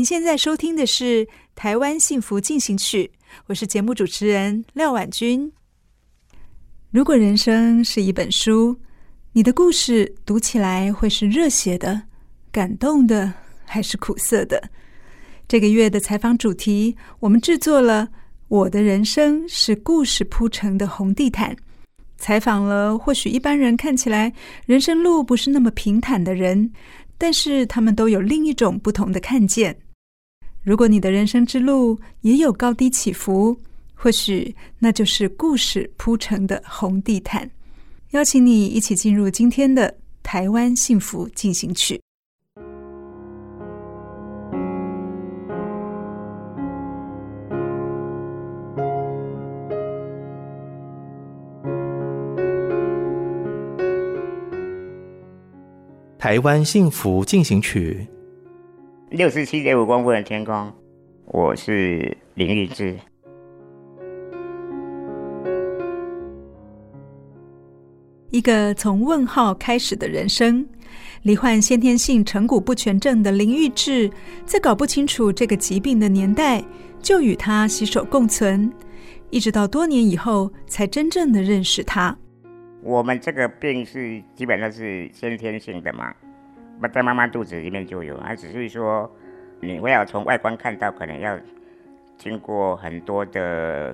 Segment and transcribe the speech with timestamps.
[0.00, 3.04] 您现在收听的是《台湾幸福进行曲》，
[3.48, 5.52] 我是节目主持人廖婉君。
[6.90, 8.74] 如果人生是一本书，
[9.34, 12.00] 你的故事读起来会是热血的、
[12.50, 13.30] 感动的，
[13.66, 14.70] 还是苦涩的？
[15.46, 18.08] 这个月的采访主题，我们制作了
[18.48, 21.54] 《我的人生是故事铺成的红地毯》，
[22.16, 24.32] 采访了或许一般人看起来
[24.64, 26.72] 人生路不是那么平坦的人，
[27.18, 29.76] 但是他们都有另一种不同的看见。
[30.62, 33.56] 如果你的人生之路也有高低起伏，
[33.94, 37.50] 或许那就是故事铺成的红地毯。
[38.10, 41.98] 邀请你一起进入今天的台湾幸福进行曲。
[56.18, 58.06] 台湾幸福进行曲。
[59.10, 60.72] 六十七点五公分的天空，
[61.24, 62.96] 我是林玉志。
[68.30, 70.64] 一个从问号开始的人生，
[71.22, 74.08] 罹患先天性成骨不全症的林玉志，
[74.46, 76.64] 在搞不清楚这个疾病的年代，
[77.02, 78.72] 就与他携手共存，
[79.30, 82.16] 一直到多年以后，才真正的认识他。
[82.80, 86.14] 我们这个病是基本上是先天性的嘛，
[86.88, 89.10] 在妈妈肚子里面就有，它只是说
[89.60, 91.38] 你会要从外观看到，可能要
[92.16, 93.92] 经过很多的，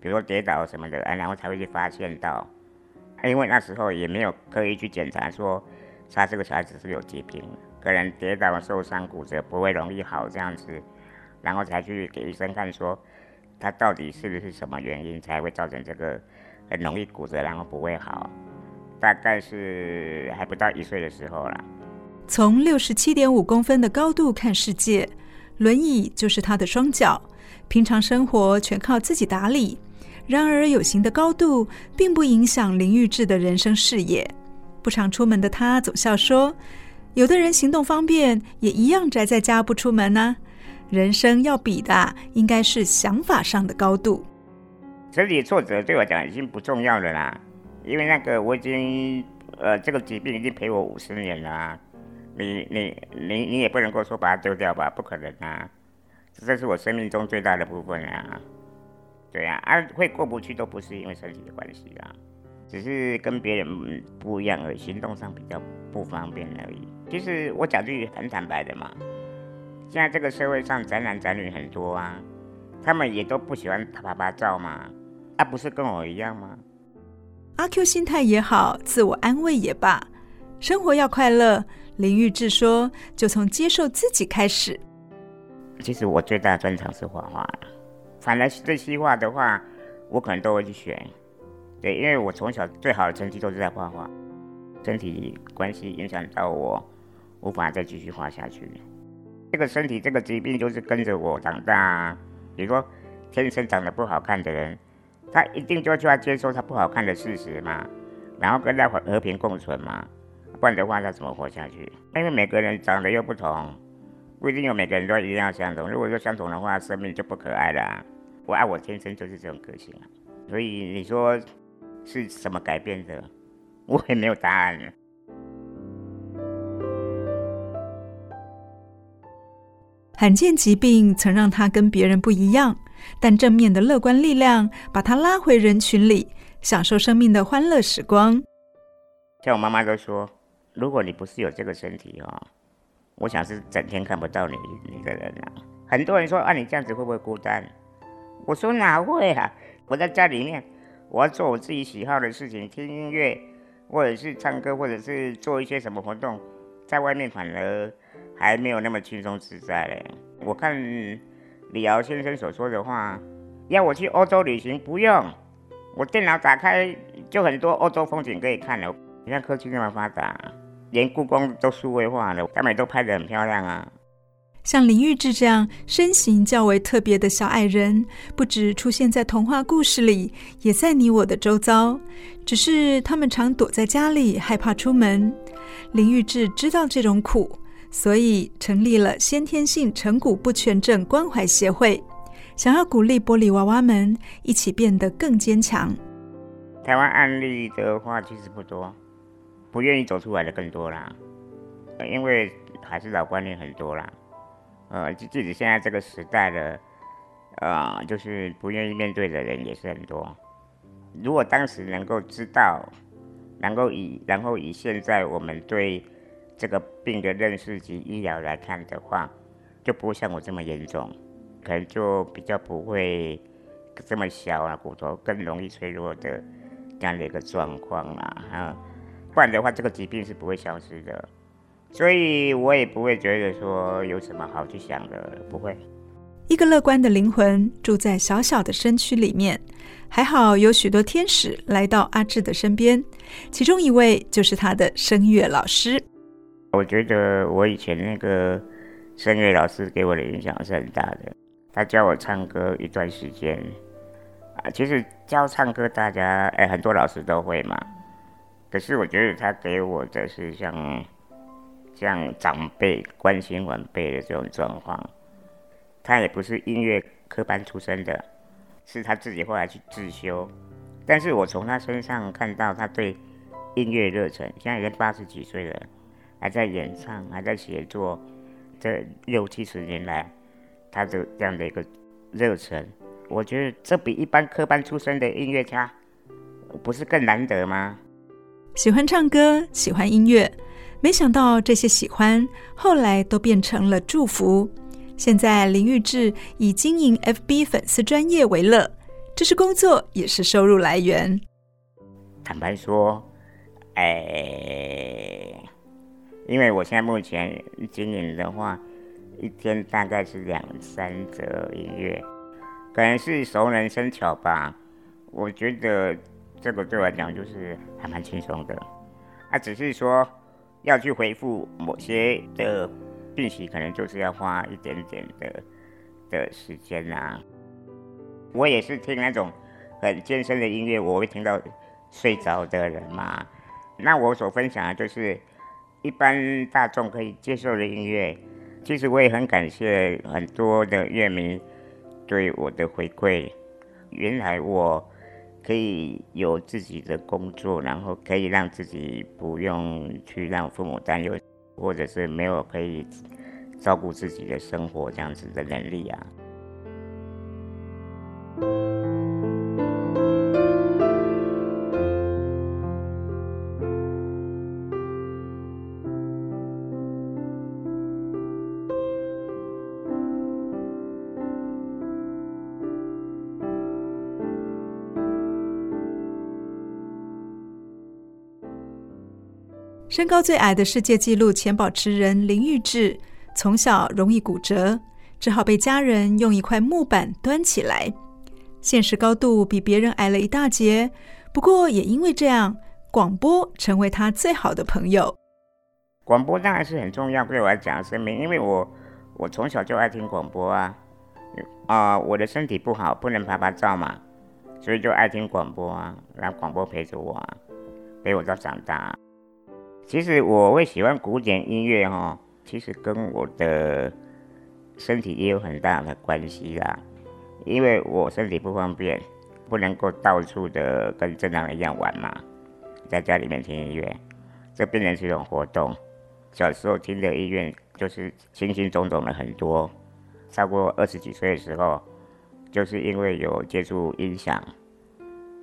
[0.00, 2.46] 比如说跌倒什么的，然后才会去发现到。
[3.24, 5.62] 因为那时候也没有刻意去检查，说
[6.12, 7.40] 他这个小孩子是不是有疾病，
[7.80, 10.82] 可能跌倒受伤骨折不会容易好这样子，
[11.40, 12.98] 然后才去给医生看，说
[13.60, 16.20] 他到底是不是什么原因才会造成这个
[16.68, 18.28] 很容易骨折，然后不会好。
[18.98, 21.64] 大概是还不到一岁的时候啦。
[22.26, 25.08] 从六十七点五公分的高度看世界，
[25.58, 27.20] 轮椅就是他的双脚，
[27.68, 29.78] 平常生活全靠自己打理。
[30.26, 31.66] 然而，有形的高度
[31.96, 34.28] 并不影响林玉志的人生视野。
[34.82, 36.54] 不常出门的他总笑说
[37.14, 40.36] ：“有的人行动方便，也一样宅在家不出门呢、
[40.90, 44.24] 人生要比的，应该是想法上的高度。”
[45.12, 47.40] 身体挫折对我讲已经不重要了啦，
[47.84, 49.22] 因为那个我已经
[49.58, 51.78] 呃，这个疾病已经陪我五十年了、
[52.36, 54.90] 你你你你也不能够说把它丢掉吧？
[54.90, 55.68] 不可能啊！
[56.32, 58.40] 这是我生命中最大的部分啊。
[59.30, 62.10] 对、啊，啊，会过不去都不是因为身体的关系啦，
[62.68, 65.60] 只是跟别人不一样而已，行动上比较
[65.90, 66.88] 不方便而已。
[67.10, 68.90] 其实我讲句很坦白的嘛，
[69.88, 72.18] 现在这个社会上宅男宅女很多啊，
[72.82, 74.90] 他们也都不喜欢啪啪啪照嘛，
[75.36, 76.58] 啊，不是跟我一样吗？
[77.56, 80.02] 阿 Q 心态也好，自我安慰也罢，
[80.62, 81.62] 生活要快乐。
[81.96, 84.78] 林玉志说，就从接受自己开始。
[85.80, 87.44] 其实我最大的专长是画画。
[88.20, 89.60] 反而是这些画的话，
[90.08, 90.96] 我可能都会去选，
[91.80, 94.08] 对，因为我从小最好的成绩都是在画画，
[94.84, 96.80] 身体关系影响到我，
[97.40, 98.70] 无法再继续画下去。
[99.50, 102.16] 这个身体这个疾病就是跟着我长大，
[102.54, 102.86] 比如说
[103.32, 104.78] 天生长得不好看的人，
[105.32, 107.84] 他一定就就要接受他不好看的事实嘛，
[108.38, 110.06] 然后跟他和平共存嘛，
[110.62, 111.90] 不然的话他怎么活下去？
[112.14, 113.74] 因为每个人长得又不同，
[114.38, 115.90] 不一定有每个人都一样相同。
[115.90, 118.06] 如果说相同的话，生命就不可爱了。
[118.46, 120.06] 我爱我天生就是这种个性啊，
[120.48, 121.36] 所以你说
[122.04, 123.24] 是什么改变的，
[123.86, 124.78] 我也没有答案。
[130.14, 132.76] 罕见疾病曾让他跟别人不一样，
[133.18, 136.28] 但正面的乐观力量把他拉回人群里，
[136.60, 138.40] 享受生命的欢乐时光。
[139.42, 140.30] 像我妈妈都说，
[140.74, 142.46] 如果你不是有这个身体哦，
[143.16, 145.52] 我想是整天看不到你你的人啊。
[145.86, 147.62] 很多人说啊，你这样子会不会孤单？
[148.46, 149.52] 我说哪会啊？
[149.86, 150.64] 我在家里面，
[151.10, 153.38] 我要做我自己喜好的事情，听音乐，
[153.88, 156.40] 或者是唱歌，或者是做一些什么活动，
[156.86, 157.92] 在外面反而
[158.34, 160.04] 还没有那么轻松自在嘞。
[160.40, 160.74] 我看
[161.72, 163.20] 李敖先生所说的话，
[163.68, 165.24] 要我去欧洲旅行，不用，
[165.94, 166.96] 我电脑打开
[167.28, 168.94] 就很多欧洲风景可以看了。
[169.24, 170.34] 你看科技那么发达，
[170.92, 173.86] 连故宫都数位化了，他们都拍得很漂亮啊。
[174.62, 178.06] 像林玉志这样身形较为特别的小矮人，
[178.36, 181.98] 不止出现在童话故事里，也在你我的周遭。
[182.46, 185.34] 只是他们常躲在家里，害怕出门。
[185.90, 187.50] 林玉志知道这种苦，
[187.90, 192.00] 所以成立了先天性成骨不全症关怀协会，
[192.54, 195.92] 想要鼓励玻璃娃娃们一起变得更坚强。
[196.84, 198.94] 台湾案例的话，其实不多。
[199.72, 201.10] 不愿意走出来的更多啦，
[202.06, 202.52] 因为
[202.82, 204.12] 还是老观念很多啦，
[204.90, 206.80] 呃，即使现在这个时代的，
[207.56, 210.36] 呃，就是不愿意面对的人也是很多。
[211.22, 212.86] 如果当时能够知道，
[213.58, 216.04] 能够以然后以现在我们对
[216.58, 219.30] 这个病的认识及医疗来看的话，
[219.82, 221.10] 就不会像我这么严重，
[221.64, 223.40] 可能就比较不会
[224.04, 226.42] 这么小啊，骨头更容易脆弱的
[227.00, 228.76] 这样的一个状况啦，哈。
[229.32, 231.28] 不然的话，这个疾病是不会消失的，
[231.90, 235.76] 所以我也不会觉得说有什么好去想的，不会。
[236.48, 239.58] 一个乐观的灵魂住在小小的身躯里面，
[240.08, 243.02] 还好有许多天使来到阿志的身边，
[243.50, 246.02] 其中一位就是他的声乐老师。
[246.72, 248.60] 我觉得我以前那个
[249.16, 251.32] 声乐老师给我的影响是很大的，
[251.72, 253.58] 他教我唱歌一段时间
[254.56, 257.80] 啊，其实教唱歌大家哎很多老师都会嘛。
[258.72, 261.04] 可是我觉得他给我的是像
[261.94, 265.10] 像长辈关心晚辈的这种状况。
[266.02, 268.24] 他也不是音乐科班出身的，
[268.86, 270.50] 是他自己后来去自修。
[271.04, 273.14] 但是我从他身上看到他对
[273.74, 275.82] 音乐热忱，现在已经八十几岁了，
[276.40, 278.18] 还在演唱，还在写作。
[278.80, 280.28] 这六七十年来，
[280.90, 281.84] 他的这样的一个
[282.32, 282.88] 热忱，
[283.28, 285.92] 我觉得这比一般科班出身的音乐家
[286.82, 287.98] 不是更难得吗？
[288.74, 290.50] 喜欢唱歌，喜欢音乐，
[291.02, 294.68] 没想到这些喜欢后来都变成了祝福。
[295.16, 298.90] 现在林玉志以经营 FB 粉丝专业为乐，
[299.36, 301.38] 这是工作，也是收入来源。
[302.42, 303.22] 坦白说，
[303.94, 305.52] 哎，
[306.48, 308.80] 因为我现在目前经营的话，
[309.38, 312.20] 一天大概是两三则音乐，
[312.94, 314.74] 可能是熟能生巧吧。
[315.30, 316.16] 我觉得。
[316.62, 318.74] 这个对我来讲就是还蛮轻松的，
[319.50, 320.26] 啊，只是说
[320.82, 322.88] 要去回复某些的
[323.36, 325.62] 讯息，可能就是要花一点点的
[326.30, 327.40] 的时间呐、
[328.52, 329.50] 我也是听那种
[330.00, 331.60] 很艰深的音乐，我会听到
[332.12, 333.44] 睡着的人嘛。
[333.96, 335.36] 那我所分享的就是
[336.02, 338.38] 一般大众可以接受的音乐。
[338.84, 341.60] 其实我也很感谢很多的乐迷
[342.24, 343.50] 对我的回馈。
[344.10, 345.04] 原来我。
[345.64, 351.34] 可以有自己的工作，然后可以让自己不用去让父母担忧，
[351.76, 353.06] 或者是没有可以
[353.80, 356.26] 照顾自己的生活这样子的能力啊。
[380.12, 383.18] 身高最矮的世界纪录前保持人林玉志，
[383.54, 385.00] 从小容易骨折，
[385.40, 388.12] 只好被家人用一块木板端起来。
[388.82, 391.10] 现实高度比别人矮了一大截，
[391.54, 392.76] 不过也因为这样，
[393.10, 395.34] 广播成为他最好的朋友。
[396.24, 398.86] 广播当然是很重要，对我来讲生命，因为我
[399.38, 400.94] 我从小就爱听广播啊，
[401.86, 404.14] 啊、我的身体不好，不能拍拍照嘛，
[404.78, 407.56] 所以就爱听广播啊，让广播陪着我啊，
[408.22, 409.14] 陪我到长大。
[410.06, 414.12] 其实我会喜欢古典音乐哈，其实跟我的
[414.98, 416.98] 身体也有很大的关系啦。
[417.64, 419.20] 因为我身体不方便，
[419.68, 422.34] 不能够到处的跟正常人一样玩嘛，
[423.08, 424.16] 在家里面听音乐，
[424.74, 425.94] 这变成是一种活动。
[426.50, 429.90] 小时候听的音乐就是轻轻种种的很多，
[430.50, 432.02] 超过二十几岁的时候，
[432.70, 434.62] 就是因为有接触音响，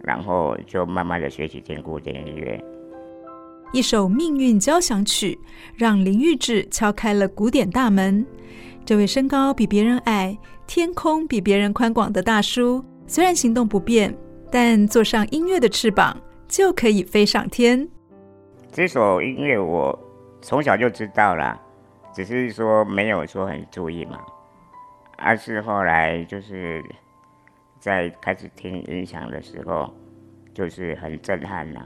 [0.02, 2.60] 然后就慢慢的学习听古典音乐。
[3.72, 5.38] 一首命运交响曲，
[5.76, 8.26] 让林育志敲开了古典大门。
[8.84, 10.36] 这位身高比别人矮、
[10.66, 14.12] 天空比别人宽广的大叔，虽然行动不便，
[14.52, 17.88] 但坐上音乐的翅膀，就可以飞上天。
[18.72, 19.98] 这首音乐我
[20.42, 21.60] 从小就知道了，
[22.12, 24.20] 只是说没有说很注意嘛，
[25.18, 26.84] 而是后来就是
[27.80, 29.94] 在开始听音响的时候，
[30.56, 31.86] 就是很震撼了，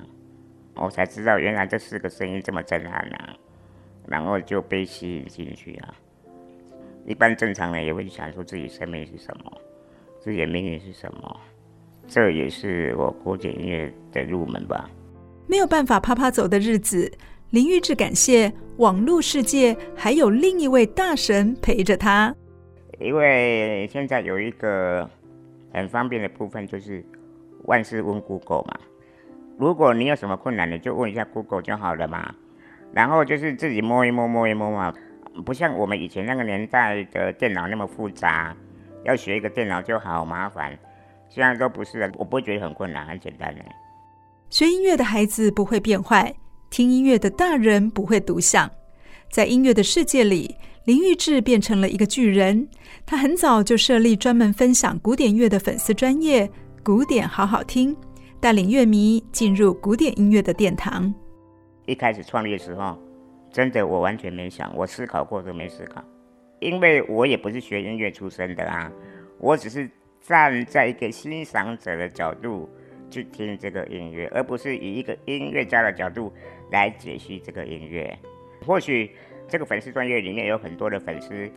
[0.75, 3.35] 我才知道原来这四个声音这么震撼啊，
[4.07, 5.93] 然后就被吸引进去啊。
[7.05, 9.51] 一般正常人也会想说自己生命是什么，
[10.19, 11.39] 自己的命运是什么。
[12.07, 14.89] 这也是我古典音乐的入门吧。
[15.47, 17.11] 没有办法啪啪走的日子，
[17.51, 22.33] 林玉志感谢网络世界还有另一位大神陪着他。
[22.99, 25.09] 因为现在有一个
[25.73, 27.03] 很方便的部分，就是
[27.65, 28.79] 万事问 Google 嘛。
[29.57, 32.33] 如果你有什么困难，你就问一下 Google 就好了嘛。
[32.91, 34.93] 然后就是自己摸一摸，摸一摸嘛，
[35.45, 38.55] 不像我们以前那个年代的电脑那么复杂，
[39.03, 40.77] 要学一个电脑就好麻烦。
[41.29, 43.61] 现在都不是了，我不会觉得很困难，很简单的。
[44.49, 46.31] 学音乐的孩子不会变坏，
[46.69, 48.69] 听音乐的大人不会独享。
[49.31, 50.55] 在音乐的世界里，
[50.85, 52.67] 林育志变成了一个巨人。
[53.03, 56.47] 他很早就设立专门分享古典乐的粉丝专业
[56.83, 57.97] “古典好好听”，
[58.43, 61.13] 带领乐迷进入古典音乐的殿堂。
[61.85, 62.99] 一开始创立的时候，
[63.49, 66.03] 真的我完全没想，我思考过都没思考，
[66.59, 68.91] 因为我也不是学音乐出身的啊，
[69.37, 72.69] 我只是站在一个欣赏者的角度。
[73.09, 76.33] 去听这个音乐，而不是以一个音乐家的角度
[76.71, 78.17] 来解析这个音乐。
[78.65, 79.11] 或许
[79.47, 81.47] 这个粉丝专业里面有很多的粉丝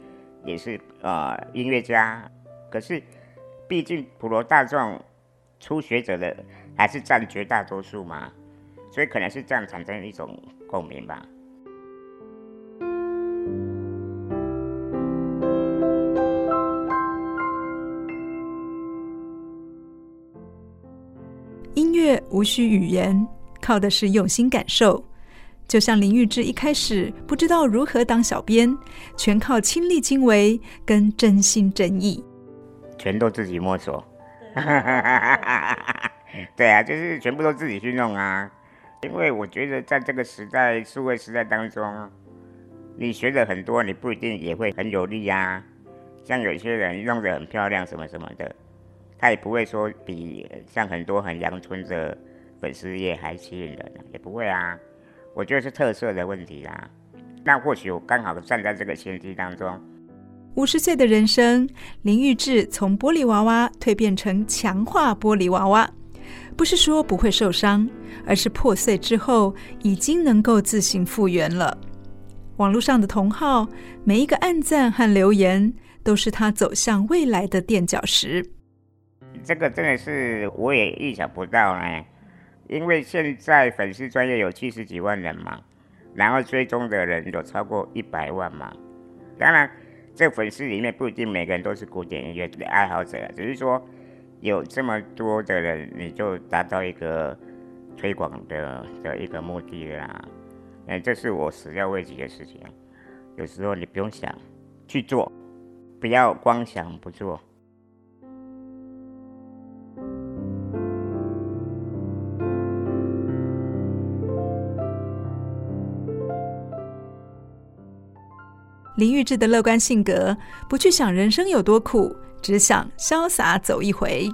[0.45, 2.31] 也是呃音乐家，
[2.71, 3.03] 可是
[3.67, 5.01] 毕竟普罗大众
[5.59, 6.37] 初学者的
[6.77, 8.31] 还是占绝大多数嘛，
[8.91, 11.27] 所以可能是这样产生一种共鸣吧。
[21.75, 23.27] 音乐无需语言，
[23.61, 25.03] 靠的是用心感受。
[25.69, 28.77] 就像林玉芝一开始不知道如何当小编，
[29.17, 32.25] 全靠亲力亲为跟真心真意，
[32.97, 34.03] 全都自己摸索。
[36.57, 38.51] 对啊，就是全部都自己去弄啊。
[39.03, 42.11] 因为我觉得在这个时代，数位时代当中，
[42.97, 45.63] 你学的很多，你不一定也会很有力啊。
[46.25, 48.55] 像有些人弄得很漂亮，什么什么的。
[49.19, 52.17] 他也不会说比像很多很阳春的
[52.61, 54.77] 粉丝页还吸引人，也不会啊。
[55.35, 56.91] 我觉得是特色的问题啦。
[57.45, 59.81] 那或许我刚好站在这个先机当中。
[60.57, 61.69] 五十岁的人生，
[62.03, 65.89] 林玉志从玻璃娃娃蜕变成强化玻璃娃娃，
[66.57, 67.89] 不是说不会受伤，
[68.27, 71.77] 而是破碎之后已经能够自行复原了。
[72.57, 73.69] 网络上的同好，
[74.05, 78.45] 每一个按赞和留言，都是他走向未来的垫脚石。
[79.45, 82.05] 这个真的是我也意想不到呢，
[82.69, 85.61] 因为现在粉丝专业有七十几万人嘛，
[86.15, 88.73] 然后追踪的人有超过一百万嘛。
[89.39, 89.71] 当然，
[90.15, 93.87] 这粉丝里面不一定每个人都是古典音乐的爱好者，只是说
[94.41, 97.37] 有这么多的人，你就达到一个
[97.97, 100.25] 推广的的一个目的啦。
[100.87, 102.61] 嗯，这是我始料未及的事情。
[103.37, 104.33] 有时候你不用想
[104.87, 105.31] 去做，
[106.01, 107.41] 不要光想不做。
[118.97, 120.35] 林育志的乐观性格，
[120.71, 122.17] 不去想人生有多苦，
[122.47, 124.29] 只想潇洒走一回，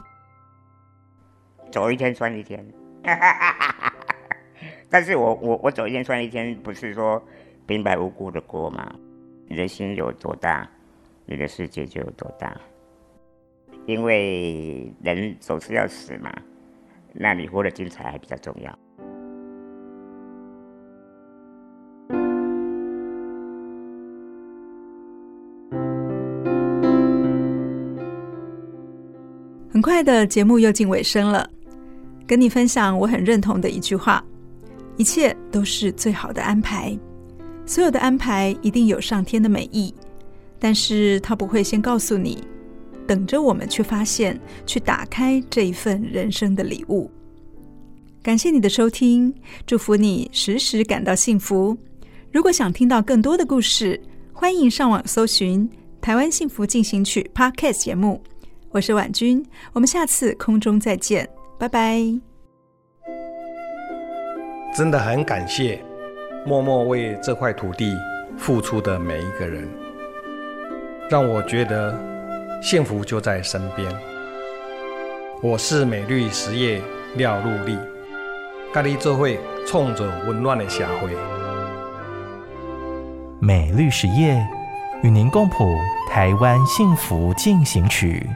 [1.70, 2.62] 走一天算一天。
[4.90, 7.26] 但是我我我走一天算一天，不是说
[7.64, 8.94] 平白无故的过嘛？
[9.48, 10.68] 你的心有多大，
[11.24, 12.54] 你的世界就有多大。
[13.86, 16.30] 因为人总是要死嘛，
[17.14, 18.78] 那你活得精彩还比较重要。
[29.82, 31.48] 快的节目又近尾声了，
[32.26, 34.24] 跟你分享我很认同的一句话：
[34.96, 36.96] 一切都是最好的安排。
[37.66, 39.92] 所有的安排一定有上天的美意，
[40.58, 42.44] 但是他不会先告诉你，
[43.06, 47.10] 等着我们去发现、去打开这一份人生的礼物。
[48.22, 49.34] 感谢你的收听，
[49.66, 51.76] 祝福你时时感到幸福。
[52.30, 54.00] 如果想听到更多的故事，
[54.32, 55.68] 欢迎上网搜寻
[56.00, 58.22] 《台湾幸福进行曲》Podcast 节目。
[58.74, 62.00] 我是婉君，我们下次空中再见，拜拜。
[64.74, 65.78] 真的很感谢
[66.46, 67.94] 默默为这块土地
[68.38, 69.68] 付出的每一个人，
[71.10, 71.94] 让我觉得
[72.62, 73.86] 幸福就在身边。
[75.42, 76.80] 我是美绿实业
[77.16, 77.76] 廖陆立，
[78.72, 81.14] 跟你做会冲着温暖的社会。
[83.38, 84.42] 美绿实业
[85.02, 85.76] 与您共谱
[86.08, 88.26] 台湾幸福进行曲。